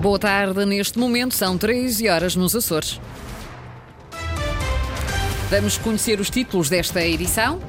Boa 0.00 0.16
tarde, 0.16 0.64
neste 0.64 0.96
momento 0.96 1.34
são 1.34 1.58
13 1.58 2.08
horas 2.08 2.36
nos 2.36 2.54
Açores. 2.54 3.00
Vamos 5.50 5.76
conhecer 5.76 6.20
os 6.20 6.30
títulos 6.30 6.70
desta 6.70 7.04
edição. 7.04 7.60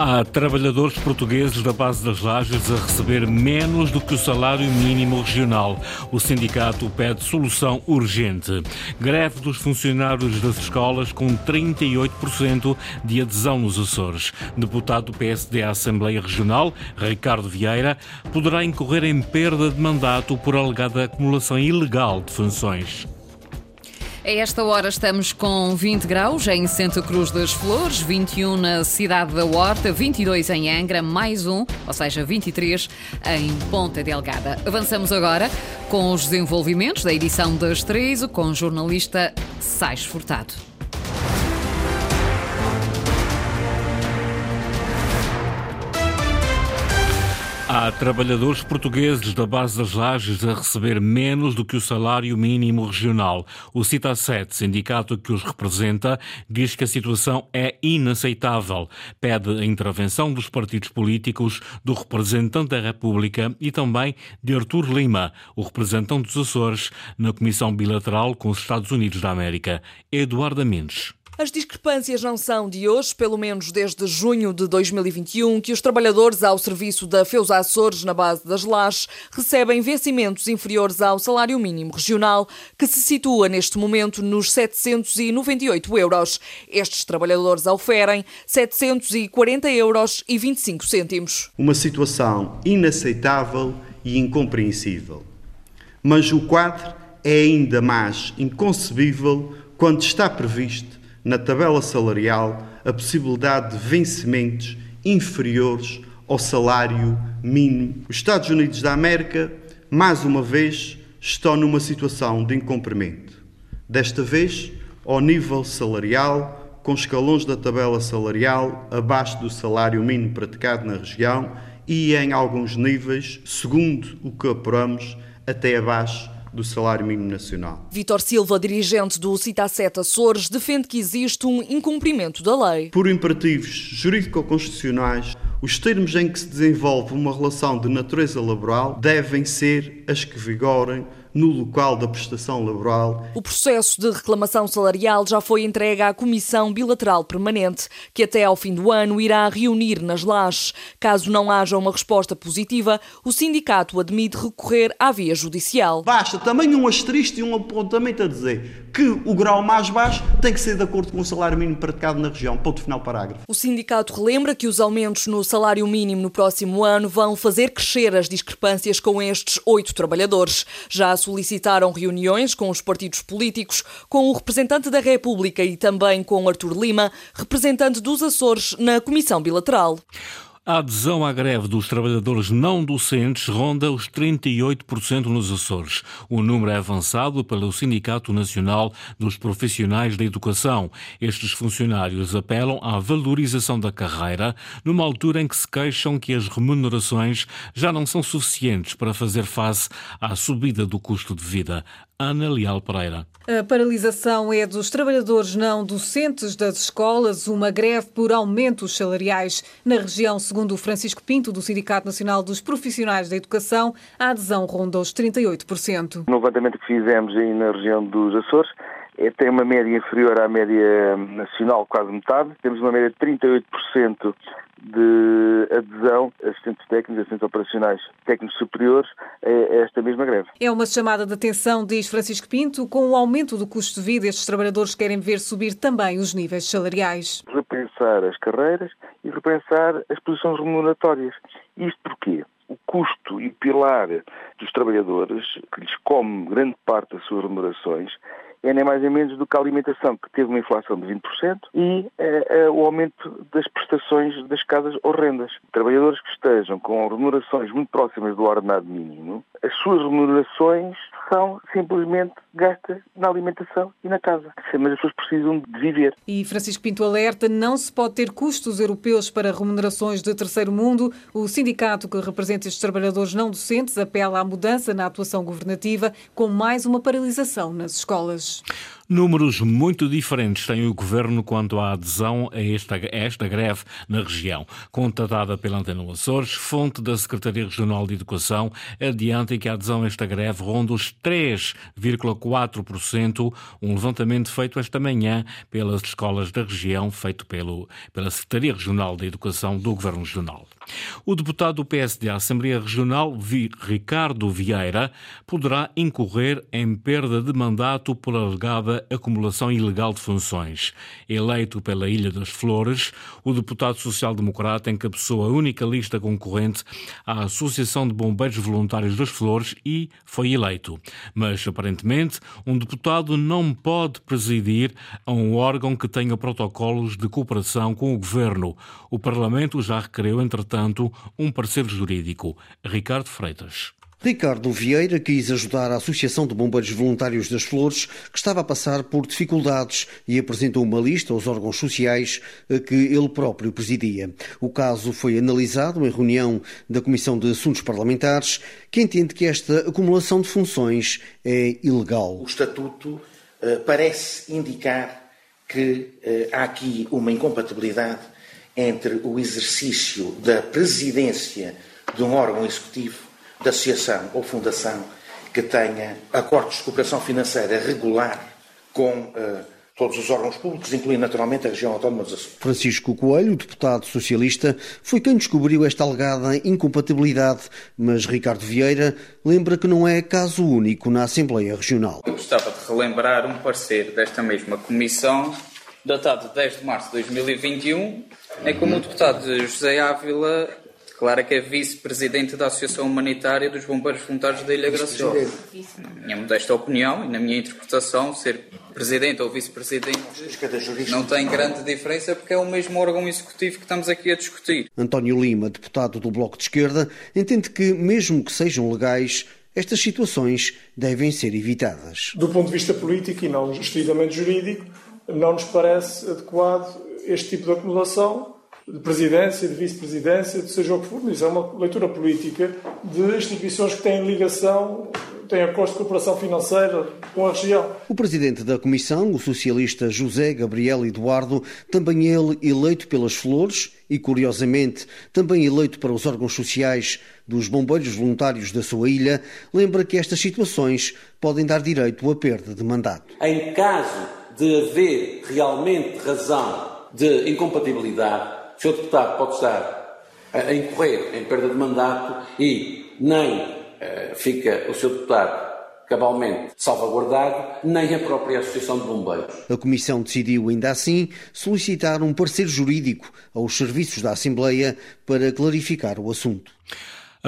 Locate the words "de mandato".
19.68-20.36, 307.42-308.14, 442.74-443.34, 451.68-452.46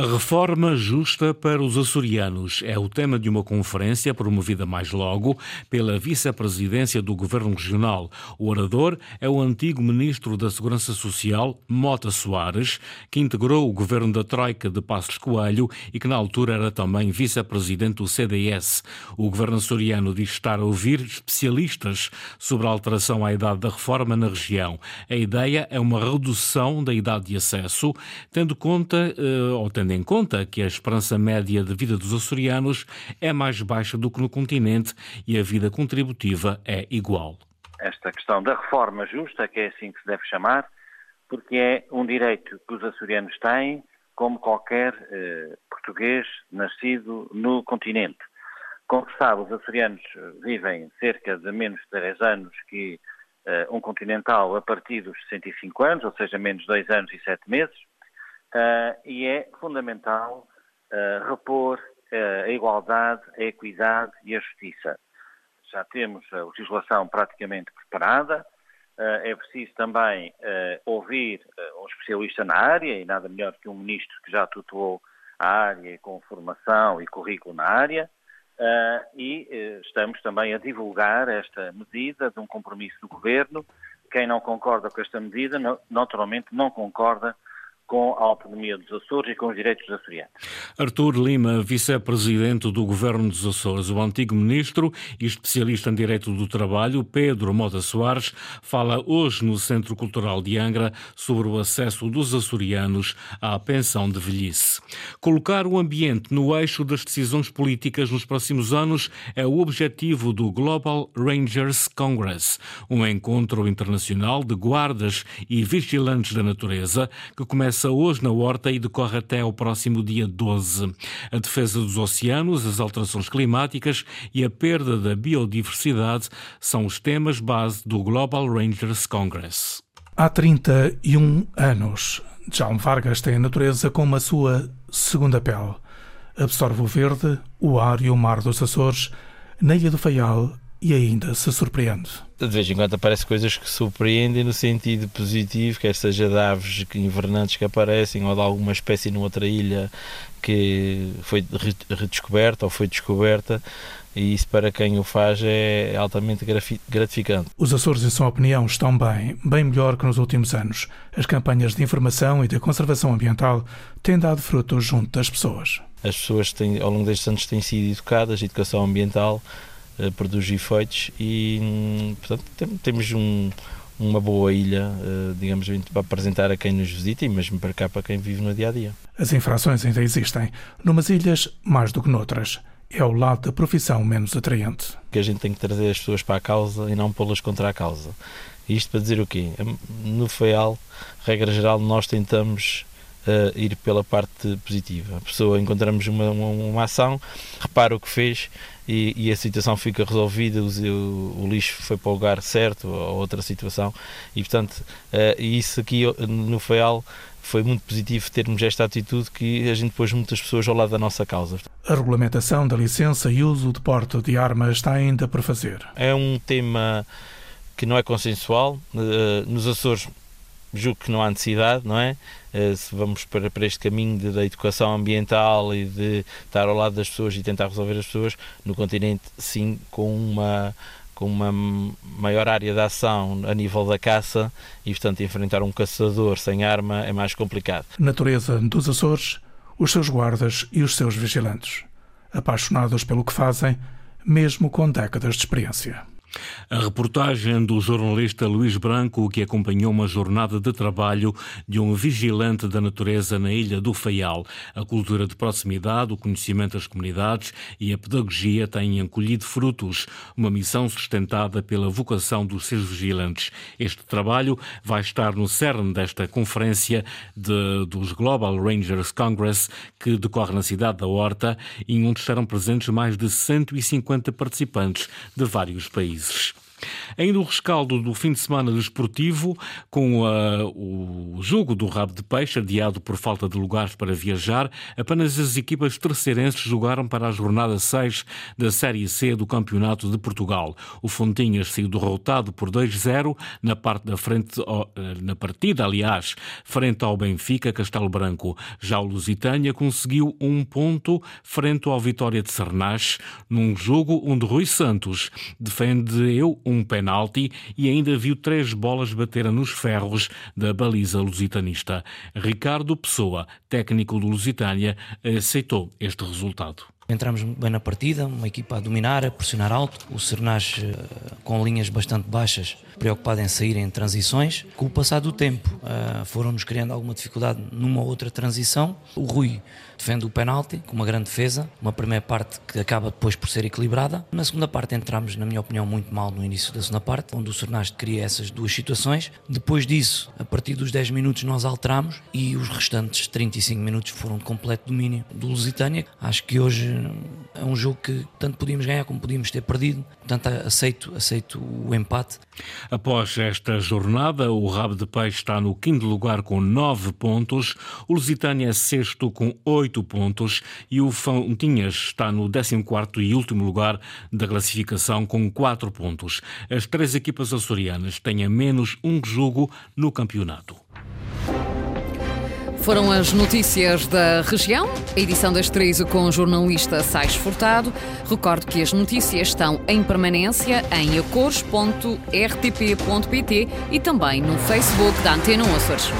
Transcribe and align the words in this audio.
A 0.00 0.06
reforma 0.06 0.74
justa 0.76 1.34
para 1.34 1.62
os 1.62 1.76
açorianos 1.76 2.62
é 2.64 2.78
o 2.78 2.88
tema 2.88 3.18
de 3.18 3.28
uma 3.28 3.44
conferência 3.44 4.14
promovida 4.14 4.64
mais 4.64 4.92
logo 4.92 5.36
pela 5.68 5.98
vice-presidência 5.98 7.02
do 7.02 7.14
Governo 7.14 7.50
Regional. 7.50 8.10
O 8.38 8.48
orador 8.48 8.96
é 9.20 9.28
o 9.28 9.38
antigo 9.38 9.82
ministro 9.82 10.38
da 10.38 10.48
Segurança 10.48 10.94
Social, 10.94 11.62
Mota 11.68 12.10
Soares, 12.10 12.80
que 13.10 13.20
integrou 13.20 13.68
o 13.68 13.74
governo 13.74 14.10
da 14.10 14.24
Troika 14.24 14.70
de 14.70 14.80
Passos 14.80 15.18
Coelho 15.18 15.68
e 15.92 16.00
que 16.00 16.08
na 16.08 16.16
altura 16.16 16.54
era 16.54 16.70
também 16.70 17.10
vice-presidente 17.10 17.96
do 17.96 18.08
CDS. 18.08 18.82
O 19.18 19.28
governo 19.28 19.58
açoriano 19.58 20.14
diz 20.14 20.30
estar 20.30 20.60
a 20.60 20.64
ouvir 20.64 21.02
especialistas 21.02 22.10
sobre 22.38 22.66
a 22.66 22.70
alteração 22.70 23.22
à 23.22 23.34
idade 23.34 23.60
da 23.60 23.68
reforma 23.68 24.16
na 24.16 24.28
região. 24.28 24.80
A 25.10 25.14
ideia 25.14 25.68
é 25.70 25.78
uma 25.78 26.00
redução 26.00 26.82
da 26.82 26.94
idade 26.94 27.26
de 27.26 27.36
acesso, 27.36 27.92
tendo 28.32 28.56
conta, 28.56 29.14
uh, 29.18 29.58
ou 29.58 29.68
tendo 29.68 29.89
em 29.92 30.02
conta 30.02 30.46
que 30.46 30.62
a 30.62 30.66
esperança 30.66 31.18
média 31.18 31.62
de 31.62 31.74
vida 31.74 31.96
dos 31.96 32.14
açorianos 32.14 32.86
é 33.20 33.32
mais 33.32 33.60
baixa 33.62 33.98
do 33.98 34.10
que 34.10 34.20
no 34.20 34.28
continente 34.28 34.94
e 35.26 35.38
a 35.38 35.42
vida 35.42 35.70
contributiva 35.70 36.60
é 36.64 36.86
igual. 36.90 37.36
Esta 37.80 38.12
questão 38.12 38.42
da 38.42 38.54
reforma 38.54 39.06
justa, 39.06 39.48
que 39.48 39.60
é 39.60 39.66
assim 39.68 39.92
que 39.92 40.00
se 40.00 40.06
deve 40.06 40.22
chamar, 40.26 40.68
porque 41.28 41.56
é 41.56 41.84
um 41.90 42.04
direito 42.04 42.60
que 42.66 42.74
os 42.74 42.84
açorianos 42.84 43.36
têm, 43.38 43.82
como 44.14 44.38
qualquer 44.38 44.94
eh, 45.10 45.56
português 45.70 46.26
nascido 46.52 47.30
no 47.32 47.62
continente. 47.64 48.18
Como 48.86 49.08
se 49.10 49.16
sabe, 49.16 49.42
os 49.42 49.52
açorianos 49.52 50.02
vivem 50.42 50.90
cerca 51.00 51.38
de 51.38 51.50
menos 51.52 51.80
de 51.92 52.00
10 52.00 52.20
anos 52.20 52.52
que 52.68 53.00
eh, 53.46 53.66
um 53.70 53.80
continental 53.80 54.54
a 54.56 54.60
partir 54.60 55.00
dos 55.00 55.16
65 55.28 55.82
anos, 55.84 56.04
ou 56.04 56.12
seja, 56.16 56.38
menos 56.38 56.66
2 56.66 56.90
anos 56.90 57.10
e 57.12 57.18
7 57.20 57.48
meses 57.48 57.89
uh, 58.54 59.00
e 59.04 59.26
é 59.26 59.48
fundamental 59.60 60.46
uh, 60.92 61.28
repor 61.28 61.78
uh, 61.78 62.44
a 62.44 62.48
igualdade, 62.48 63.22
a 63.36 63.42
equidade 63.42 64.12
e 64.24 64.36
a 64.36 64.40
justiça. 64.40 64.98
Já 65.70 65.84
temos 65.84 66.24
a 66.32 66.44
legislação 66.44 67.06
praticamente 67.06 67.70
preparada, 67.72 68.44
é 68.98 69.34
preciso 69.34 69.72
também 69.76 70.34
ouvir 70.84 71.40
um 71.80 71.86
especialista 71.86 72.44
na 72.44 72.56
área, 72.56 73.00
e 73.00 73.04
nada 73.04 73.28
melhor 73.30 73.54
que 73.54 73.68
um 73.68 73.74
ministro 73.74 74.14
que 74.24 74.32
já 74.32 74.46
tutelou 74.48 75.00
a 75.38 75.48
área 75.48 75.96
com 76.00 76.20
formação 76.22 77.00
e 77.00 77.06
currículo 77.06 77.54
na 77.54 77.64
área, 77.64 78.10
e 79.14 79.48
estamos 79.86 80.20
também 80.22 80.52
a 80.52 80.58
divulgar 80.58 81.28
esta 81.28 81.72
medida 81.72 82.30
de 82.30 82.40
um 82.40 82.48
compromisso 82.48 83.00
do 83.00 83.08
Governo. 83.08 83.64
Quem 84.10 84.26
não 84.26 84.40
concorda 84.40 84.90
com 84.90 85.00
esta 85.00 85.20
medida, 85.20 85.58
naturalmente 85.88 86.48
não 86.50 86.68
concorda 86.68 87.34
com 87.90 88.14
a 88.16 88.22
autonomia 88.22 88.78
dos 88.78 89.02
Açores 89.02 89.32
e 89.32 89.34
com 89.34 89.48
os 89.48 89.56
direitos 89.56 89.84
dos 89.84 89.96
açorianos. 89.96 90.30
Artur 90.78 91.16
Lima, 91.16 91.60
vice-presidente 91.60 92.70
do 92.70 92.84
Governo 92.84 93.28
dos 93.28 93.44
Açores, 93.44 93.90
o 93.90 94.00
antigo 94.00 94.32
ministro 94.32 94.92
e 95.18 95.26
especialista 95.26 95.90
em 95.90 95.96
Direito 95.96 96.32
do 96.32 96.46
Trabalho, 96.46 97.02
Pedro 97.02 97.52
Mota 97.52 97.80
Soares, 97.80 98.32
fala 98.62 99.02
hoje 99.04 99.44
no 99.44 99.58
Centro 99.58 99.96
Cultural 99.96 100.40
de 100.40 100.56
Angra 100.56 100.92
sobre 101.16 101.48
o 101.48 101.58
acesso 101.58 102.08
dos 102.08 102.32
açorianos 102.32 103.16
à 103.42 103.58
pensão 103.58 104.08
de 104.08 104.20
velhice. 104.20 104.80
Colocar 105.20 105.66
o 105.66 105.76
ambiente 105.76 106.32
no 106.32 106.56
eixo 106.56 106.84
das 106.84 107.04
decisões 107.04 107.50
políticas 107.50 108.08
nos 108.08 108.24
próximos 108.24 108.72
anos 108.72 109.10
é 109.34 109.44
o 109.44 109.58
objetivo 109.58 110.32
do 110.32 110.52
Global 110.52 111.10
Rangers 111.16 111.88
Congress, 111.88 112.56
um 112.88 113.04
encontro 113.04 113.66
internacional 113.66 114.44
de 114.44 114.54
guardas 114.54 115.24
e 115.48 115.64
vigilantes 115.64 116.34
da 116.34 116.44
natureza 116.44 117.10
que 117.36 117.44
começa 117.44 117.79
começa 117.80 117.90
hoje 117.90 118.22
na 118.22 118.30
Horta 118.30 118.70
e 118.70 118.78
decorre 118.78 119.18
até 119.18 119.40
ao 119.40 119.52
próximo 119.52 120.02
dia 120.02 120.26
12. 120.26 120.92
A 121.32 121.38
defesa 121.38 121.80
dos 121.80 121.96
oceanos, 121.96 122.66
as 122.66 122.78
alterações 122.78 123.28
climáticas 123.28 124.04
e 124.34 124.44
a 124.44 124.50
perda 124.50 124.98
da 124.98 125.16
biodiversidade 125.16 126.28
são 126.60 126.84
os 126.84 127.00
temas 127.00 127.40
base 127.40 127.82
do 127.86 128.02
Global 128.02 128.46
Rangers 128.46 129.06
Congress. 129.06 129.82
Há 130.14 130.28
31 130.28 131.46
anos, 131.56 132.20
Jaume 132.52 132.78
Vargas 132.78 133.22
tem 133.22 133.36
a 133.36 133.38
natureza 133.38 133.90
como 133.90 134.16
a 134.16 134.20
sua 134.20 134.70
segunda 134.90 135.40
pele. 135.40 135.74
Absorve 136.36 136.82
o 136.82 136.86
verde, 136.86 137.38
o 137.58 137.78
ar 137.78 138.02
e 138.02 138.10
o 138.10 138.16
mar 138.16 138.42
dos 138.42 138.62
Açores, 138.62 139.10
na 139.60 139.74
Ilha 139.74 139.90
do 139.90 139.96
Faial 139.96 140.52
e 140.80 140.94
ainda 140.94 141.34
se 141.34 141.52
surpreende. 141.52 142.10
De 142.38 142.46
vez 142.46 142.70
em 142.70 142.74
quando 142.74 142.94
aparecem 142.94 143.26
coisas 143.26 143.56
que 143.56 143.68
surpreendem 143.68 144.42
no 144.42 144.52
sentido 144.52 145.08
positivo, 145.08 145.78
quer 145.78 145.94
seja 145.94 146.28
de 146.28 146.38
aves 146.38 146.86
invernantes 146.94 147.56
que 147.56 147.64
aparecem 147.64 148.24
ou 148.24 148.34
de 148.34 148.40
alguma 148.40 148.72
espécie 148.72 149.10
noutra 149.10 149.46
ilha 149.46 149.90
que 150.40 151.12
foi 151.22 151.44
redescoberta 151.90 152.64
ou 152.64 152.70
foi 152.70 152.86
descoberta 152.86 153.62
e 154.14 154.34
isso 154.34 154.48
para 154.48 154.72
quem 154.72 154.98
o 154.98 155.04
faz 155.04 155.40
é 155.42 155.94
altamente 155.96 156.44
gratificante. 156.88 157.50
Os 157.56 157.72
Açores, 157.72 158.02
em 158.02 158.10
sua 158.10 158.26
opinião, 158.26 158.66
estão 158.66 158.96
bem, 158.96 159.38
bem 159.44 159.62
melhor 159.62 159.96
que 159.96 160.04
nos 160.04 160.18
últimos 160.18 160.52
anos. 160.52 160.88
As 161.16 161.26
campanhas 161.26 161.74
de 161.74 161.82
informação 161.82 162.44
e 162.44 162.48
de 162.48 162.58
conservação 162.58 163.12
ambiental 163.12 163.64
têm 164.02 164.18
dado 164.18 164.42
frutos 164.42 164.84
junto 164.84 165.10
das 165.10 165.30
pessoas. 165.30 165.80
As 166.02 166.16
pessoas 166.16 166.52
têm, 166.52 166.80
ao 166.80 166.90
longo 166.90 167.04
destes 167.04 167.28
anos 167.28 167.46
têm 167.46 167.60
sido 167.60 167.92
educadas, 167.92 168.42
educação 168.42 168.82
ambiental 168.82 169.40
uh, 170.06 170.12
produz 170.12 170.50
efeitos 170.50 171.10
e, 171.18 171.58
hum, 171.62 172.16
portanto, 172.20 172.80
temos 172.82 173.12
um, 173.12 173.50
uma 173.98 174.20
boa 174.20 174.52
ilha, 174.52 174.88
uh, 174.88 175.34
digamos, 175.34 175.68
para 175.92 176.00
apresentar 176.00 176.50
a 176.50 176.56
quem 176.56 176.72
nos 176.72 176.90
visita 176.90 177.24
e 177.24 177.28
mesmo 177.28 177.58
para 177.58 177.72
cá, 177.72 177.88
para 177.88 178.02
quem 178.02 178.18
vive 178.18 178.40
no 178.40 178.54
dia 178.54 178.70
a 178.70 178.72
dia. 178.72 178.92
As 179.18 179.32
infrações 179.32 179.84
ainda 179.84 180.02
existem, 180.02 180.50
numas 180.82 181.10
ilhas 181.10 181.48
mais 181.62 181.92
do 181.92 182.02
que 182.02 182.08
noutras. 182.08 182.60
É 182.92 183.04
o 183.04 183.12
lado 183.12 183.42
da 183.42 183.52
profissão 183.52 184.02
menos 184.02 184.36
atraente. 184.36 184.98
Que 185.12 185.20
a 185.20 185.22
gente 185.22 185.38
tem 185.38 185.52
que 185.52 185.60
trazer 185.60 185.90
as 185.90 185.98
pessoas 185.98 186.22
para 186.22 186.36
a 186.36 186.40
causa 186.40 186.90
e 186.90 186.96
não 186.96 187.12
pô-las 187.12 187.40
contra 187.40 187.68
a 187.68 187.72
causa. 187.72 188.10
Isto 188.68 188.90
para 188.90 189.00
dizer 189.00 189.20
o 189.20 189.26
quê? 189.26 189.50
No 190.04 190.26
FEAL, 190.26 190.78
regra 191.24 191.52
geral, 191.52 191.78
nós 191.78 192.06
tentamos 192.06 192.84
uh, 193.26 193.56
ir 193.56 193.76
pela 193.76 194.02
parte 194.02 194.56
positiva. 194.64 195.18
A 195.18 195.20
pessoa 195.20 195.60
encontramos 195.60 196.06
uma, 196.06 196.30
uma, 196.30 196.46
uma 196.46 196.84
ação, 196.84 197.20
repara 197.60 197.94
o 197.94 198.00
que 198.00 198.08
fez 198.08 198.48
e, 198.90 199.28
e, 199.28 199.30
a 199.30 199.36
situação 199.36 199.76
fica 199.76 200.04
resolvida, 200.04 200.60
o, 200.60 201.44
o, 201.44 201.48
lixo 201.48 201.80
foi 201.80 201.96
para 201.96 202.10
o 202.10 202.12
lugar 202.12 202.42
certo 202.42 202.88
ou 202.88 203.18
outra 203.18 203.40
situação 203.40 203.94
e 204.34 204.42
portanto 204.42 204.82
uh, 205.12 205.40
isso 205.40 205.80
aqui 205.80 206.02
no 206.26 206.58
FEAL 206.58 207.04
foi 207.40 207.62
muito 207.62 207.82
positivo 207.82 208.28
termos 208.32 208.60
esta 208.60 208.84
atitude 208.84 209.30
que 209.30 209.70
a 209.70 209.74
gente 209.74 209.92
pôs 209.92 210.12
muitas 210.12 210.40
pessoas 210.40 210.66
ao 210.66 210.74
lado 210.74 210.90
da 210.90 210.98
nossa 210.98 211.24
causa. 211.24 211.58
A 211.86 211.94
regulamentação 211.94 212.66
da 212.66 212.76
licença 212.76 213.30
e 213.30 213.44
uso 213.44 213.72
de 213.72 213.80
porte 213.80 214.20
de 214.20 214.36
armas 214.36 214.76
está 214.76 214.92
ainda 214.92 215.28
para 215.28 215.40
fazer. 215.40 215.86
É 215.94 216.12
um 216.12 216.40
tema 216.44 217.06
que 217.76 217.86
não 217.86 217.96
é 217.96 218.02
consensual. 218.02 218.78
Eh, 218.94 219.44
nos 219.46 219.66
Açores 219.66 220.08
julgo 220.72 221.00
que 221.00 221.10
não 221.10 221.22
há 221.22 221.30
necessidade, 221.30 221.86
não 221.86 221.98
é? 221.98 222.16
Uh, 222.52 222.76
se 222.76 222.94
vamos 222.94 223.24
para, 223.24 223.50
para 223.50 223.66
este 223.66 223.78
caminho 223.78 224.18
de, 224.18 224.30
da 224.30 224.44
educação 224.44 224.94
ambiental 224.94 225.74
e 225.74 225.84
de 225.84 226.24
estar 226.44 226.68
ao 226.68 226.74
lado 226.74 226.94
das 226.94 227.08
pessoas 227.08 227.34
e 227.34 227.42
tentar 227.42 227.68
resolver 227.68 227.98
as 227.98 228.06
pessoas, 228.06 228.36
no 228.64 228.74
continente, 228.74 229.22
sim, 229.38 229.78
com 229.90 230.14
uma 230.14 230.74
com 231.20 231.26
uma 231.26 231.52
maior 232.18 232.48
área 232.48 232.72
de 232.72 232.80
ação 232.80 233.42
a 233.46 233.54
nível 233.54 233.84
da 233.84 233.98
caça 233.98 234.50
e, 234.86 234.90
portanto, 234.92 235.22
enfrentar 235.22 235.62
um 235.62 235.70
caçador 235.70 236.38
sem 236.38 236.64
arma 236.64 237.04
é 237.04 237.12
mais 237.12 237.34
complicado. 237.34 237.84
Natureza 237.98 238.58
dos 238.58 238.88
Açores, 238.88 239.38
os 239.78 239.92
seus 239.92 240.08
guardas 240.08 240.66
e 240.72 240.82
os 240.82 240.96
seus 240.96 241.14
vigilantes, 241.14 241.84
apaixonados 242.32 243.04
pelo 243.04 243.22
que 243.22 243.34
fazem, 243.34 243.78
mesmo 244.24 244.70
com 244.70 244.90
décadas 244.90 245.34
de 245.34 245.42
experiência. 245.42 246.02
A 246.68 246.78
reportagem 246.78 247.64
do 247.66 247.80
jornalista 247.80 248.46
Luís 248.46 248.76
Branco, 248.76 249.28
que 249.28 249.42
acompanhou 249.42 249.90
uma 249.90 250.06
jornada 250.06 250.60
de 250.60 250.72
trabalho 250.72 251.34
de 251.68 251.80
um 251.80 251.94
vigilante 251.94 252.68
da 252.68 252.80
natureza 252.80 253.38
na 253.38 253.52
Ilha 253.52 253.80
do 253.80 253.92
Faial. 253.92 254.46
A 254.74 254.84
cultura 254.84 255.26
de 255.26 255.34
proximidade, 255.34 256.12
o 256.12 256.16
conhecimento 256.16 256.74
das 256.74 256.86
comunidades 256.86 257.52
e 257.80 257.92
a 257.92 257.98
pedagogia 257.98 258.68
têm 258.68 259.00
encolhido 259.00 259.44
frutos, 259.44 260.06
uma 260.36 260.50
missão 260.50 260.88
sustentada 260.88 261.60
pela 261.60 261.90
vocação 261.90 262.46
dos 262.46 262.66
seus 262.66 262.84
vigilantes. 262.84 263.50
Este 263.78 264.04
trabalho 264.04 264.56
vai 264.84 265.00
estar 265.00 265.34
no 265.34 265.48
cerne 265.48 265.92
desta 265.92 266.28
conferência 266.28 267.04
de, 267.36 267.84
dos 267.86 268.12
Global 268.12 268.56
Rangers 268.56 269.10
Congress, 269.10 269.68
que 269.98 270.16
decorre 270.16 270.54
na 270.54 270.62
cidade 270.62 270.98
da 270.98 271.06
Horta 271.06 271.58
e 271.88 272.00
onde 272.04 272.20
estarão 272.20 272.46
presentes 272.46 272.88
mais 272.90 273.16
de 273.16 273.28
150 273.28 274.30
participantes 274.30 275.08
de 275.36 275.44
vários 275.44 275.88
países 275.88 276.19
países. 276.20 276.54
Ainda 277.16 277.38
o 277.38 277.42
rescaldo 277.42 278.00
do 278.00 278.14
fim 278.14 278.32
de 278.32 278.38
semana 278.38 278.72
desportivo, 278.72 279.56
com 279.90 280.22
uh, 280.22 281.36
o 281.36 281.42
jogo 281.42 281.74
do 281.74 281.86
rabo 281.86 282.12
de 282.12 282.22
peixe 282.22 282.58
adiado 282.58 283.00
por 283.00 283.16
falta 283.16 283.48
de 283.48 283.58
lugares 283.58 283.94
para 283.94 284.12
viajar, 284.14 284.70
apenas 284.96 285.38
as 285.38 285.56
equipas 285.56 285.98
terceirenses 285.98 286.60
jogaram 286.60 287.06
para 287.08 287.28
a 287.28 287.32
jornada 287.32 287.78
6 287.78 288.24
da 288.56 288.70
Série 288.70 289.08
C 289.08 289.34
do 289.34 289.46
Campeonato 289.46 290.10
de 290.10 290.18
Portugal. 290.18 290.76
O 291.02 291.08
Fontinhas 291.08 291.68
saiu 291.68 291.88
derrotado 291.88 292.52
por 292.52 292.70
2-0 292.70 293.36
na 293.62 293.76
parte 293.76 294.06
da 294.06 294.16
frente, 294.16 294.60
eh, 294.60 295.14
na 295.20 295.34
partida, 295.34 295.84
aliás, 295.84 296.36
frente 296.64 297.04
ao 297.04 297.16
Benfica 297.16 297.72
Castelo 297.72 298.08
Branco. 298.08 298.56
Já 298.80 298.98
o 299.00 299.04
Lusitânia 299.04 299.74
conseguiu 299.74 300.36
um 300.40 300.64
ponto 300.64 301.22
frente 301.42 301.88
ao 301.88 301.98
Vitória 302.00 302.42
de 302.42 302.50
Sernache, 302.50 303.18
num 303.48 303.76
jogo 303.76 304.22
onde 304.24 304.46
Rui 304.46 304.66
Santos 304.66 305.30
defendeu 305.58 306.60
um 306.64 306.69
penalti 306.84 307.50
e 307.76 307.88
ainda 307.88 308.16
viu 308.16 308.36
três 308.36 308.72
bolas 308.72 309.12
bater 309.12 309.50
nos 309.50 309.70
ferros 309.70 310.28
da 310.56 310.72
baliza 310.72 311.20
lusitanista. 311.20 312.04
Ricardo 312.34 312.96
Pessoa, 312.96 313.46
técnico 313.68 314.18
do 314.20 314.28
Lusitânia, 314.28 314.96
aceitou 315.24 315.90
este 315.98 316.24
resultado. 316.24 316.84
Entramos 317.10 317.42
bem 317.42 317.70
na 317.70 317.80
partida, 317.80 318.24
uma 318.24 318.46
equipa 318.46 318.76
a 318.76 318.80
dominar, 318.80 319.26
a 319.26 319.32
pressionar 319.32 319.72
alto, 319.72 320.06
o 320.12 320.18
Sernache 320.20 320.86
eh, 320.86 321.34
com 321.42 321.64
linhas 321.64 321.88
bastante 321.88 322.28
baixas, 322.28 322.76
preocupado 323.00 323.40
em 323.40 323.48
sair 323.48 323.76
em 323.76 323.90
transições. 323.90 324.64
Com 324.76 324.86
o 324.86 324.90
passar 324.90 325.18
do 325.18 325.32
tempo, 325.32 325.68
uh, 325.82 326.24
foram-nos 326.24 326.62
criando 326.62 326.92
alguma 326.92 327.12
dificuldade 327.12 327.60
numa 327.72 328.00
outra 328.00 328.30
transição. 328.30 328.96
O 329.16 329.24
Rui 329.24 329.60
defende 329.98 330.24
o 330.24 330.30
penalti 330.30 330.80
com 330.86 330.94
uma 330.94 331.04
grande 331.04 331.24
defesa, 331.24 331.68
uma 331.82 331.92
primeira 331.92 332.22
parte 332.22 332.60
que 332.66 332.78
acaba 332.78 333.06
depois 333.06 333.34
por 333.34 333.48
ser 333.48 333.64
equilibrada. 333.64 334.24
Na 334.30 334.44
segunda 334.44 334.68
parte 334.68 334.94
entramos, 334.94 335.34
na 335.34 335.44
minha 335.44 335.60
opinião, 335.60 335.84
muito 335.84 336.14
mal 336.14 336.30
no 336.30 336.44
início 336.44 336.72
da 336.72 336.80
segunda 336.80 337.00
parte, 337.00 337.34
onde 337.34 337.50
o 337.50 337.52
Sernache 337.52 337.92
cria 337.92 338.22
essas 338.22 338.50
duas 338.50 338.72
situações. 338.72 339.32
Depois 339.48 339.86
disso, 339.86 340.32
a 340.38 340.44
partir 340.44 340.74
dos 340.74 340.92
10 340.92 341.10
minutos 341.10 341.42
nós 341.42 341.64
alteramos 341.64 342.22
e 342.32 342.56
os 342.56 342.68
restantes 342.68 343.26
35 343.26 343.80
minutos 343.80 344.12
foram 344.12 344.38
de 344.38 344.44
completo 344.44 344.86
domínio 344.86 345.24
do 345.34 345.48
Lusitânia. 345.48 346.06
Acho 346.20 346.44
que 346.44 346.60
hoje 346.60 346.99
é 347.54 347.64
um 347.64 347.74
jogo 347.74 347.98
que 348.02 348.26
tanto 348.38 348.58
podíamos 348.58 348.86
ganhar 348.86 349.04
como 349.04 349.20
podíamos 349.20 349.50
ter 349.50 349.60
perdido. 349.62 350.04
Portanto, 350.18 350.46
aceito, 350.66 351.14
aceito 351.14 351.60
o 351.60 351.94
empate. 351.94 352.38
Após 352.90 353.36
esta 353.38 353.78
jornada, 353.80 354.52
o 354.52 354.66
Rabo 354.68 354.94
de 354.94 355.06
Peixe 355.06 355.38
está 355.38 355.60
no 355.60 355.74
quinto 355.74 356.06
lugar 356.06 356.42
com 356.42 356.60
nove 356.60 357.12
pontos, 357.12 357.74
o 358.06 358.14
Lusitânia 358.14 358.68
é 358.68 358.72
sexto 358.72 359.30
com 359.30 359.54
oito 359.64 360.02
pontos 360.02 360.62
e 360.90 361.00
o 361.00 361.10
Fontinhas 361.10 361.94
está 361.94 362.30
no 362.30 362.48
décimo 362.48 362.84
quarto 362.84 363.20
e 363.20 363.34
último 363.34 363.64
lugar 363.64 364.00
da 364.32 364.46
classificação 364.46 365.26
com 365.26 365.50
quatro 365.50 365.90
pontos. 365.90 366.40
As 366.70 366.86
três 366.86 367.14
equipas 367.14 367.52
açorianas 367.52 368.18
têm 368.18 368.44
a 368.44 368.50
menos 368.50 368.96
um 369.02 369.20
jogo 369.24 369.70
no 369.96 370.12
campeonato. 370.12 370.76
Foram 372.80 373.12
as 373.12 373.32
notícias 373.32 374.06
da 374.06 374.42
região, 374.42 374.88
a 375.14 375.20
edição 375.20 375.52
das 375.52 375.68
três 375.68 376.02
com 376.04 376.24
o 376.24 376.32
jornalista 376.32 377.02
Sais 377.02 377.34
Furtado. 377.34 377.92
Recordo 378.28 378.66
que 378.66 378.80
as 378.80 378.92
notícias 378.92 379.48
estão 379.48 379.80
em 379.86 380.02
permanência 380.02 380.82
em 380.90 381.18
acores.rtp.pt 381.18 383.68
e 383.90 384.00
também 384.00 384.40
no 384.40 384.56
Facebook 384.58 385.20
da 385.22 385.34
Antena 385.34 385.64
Açores. 385.76 386.10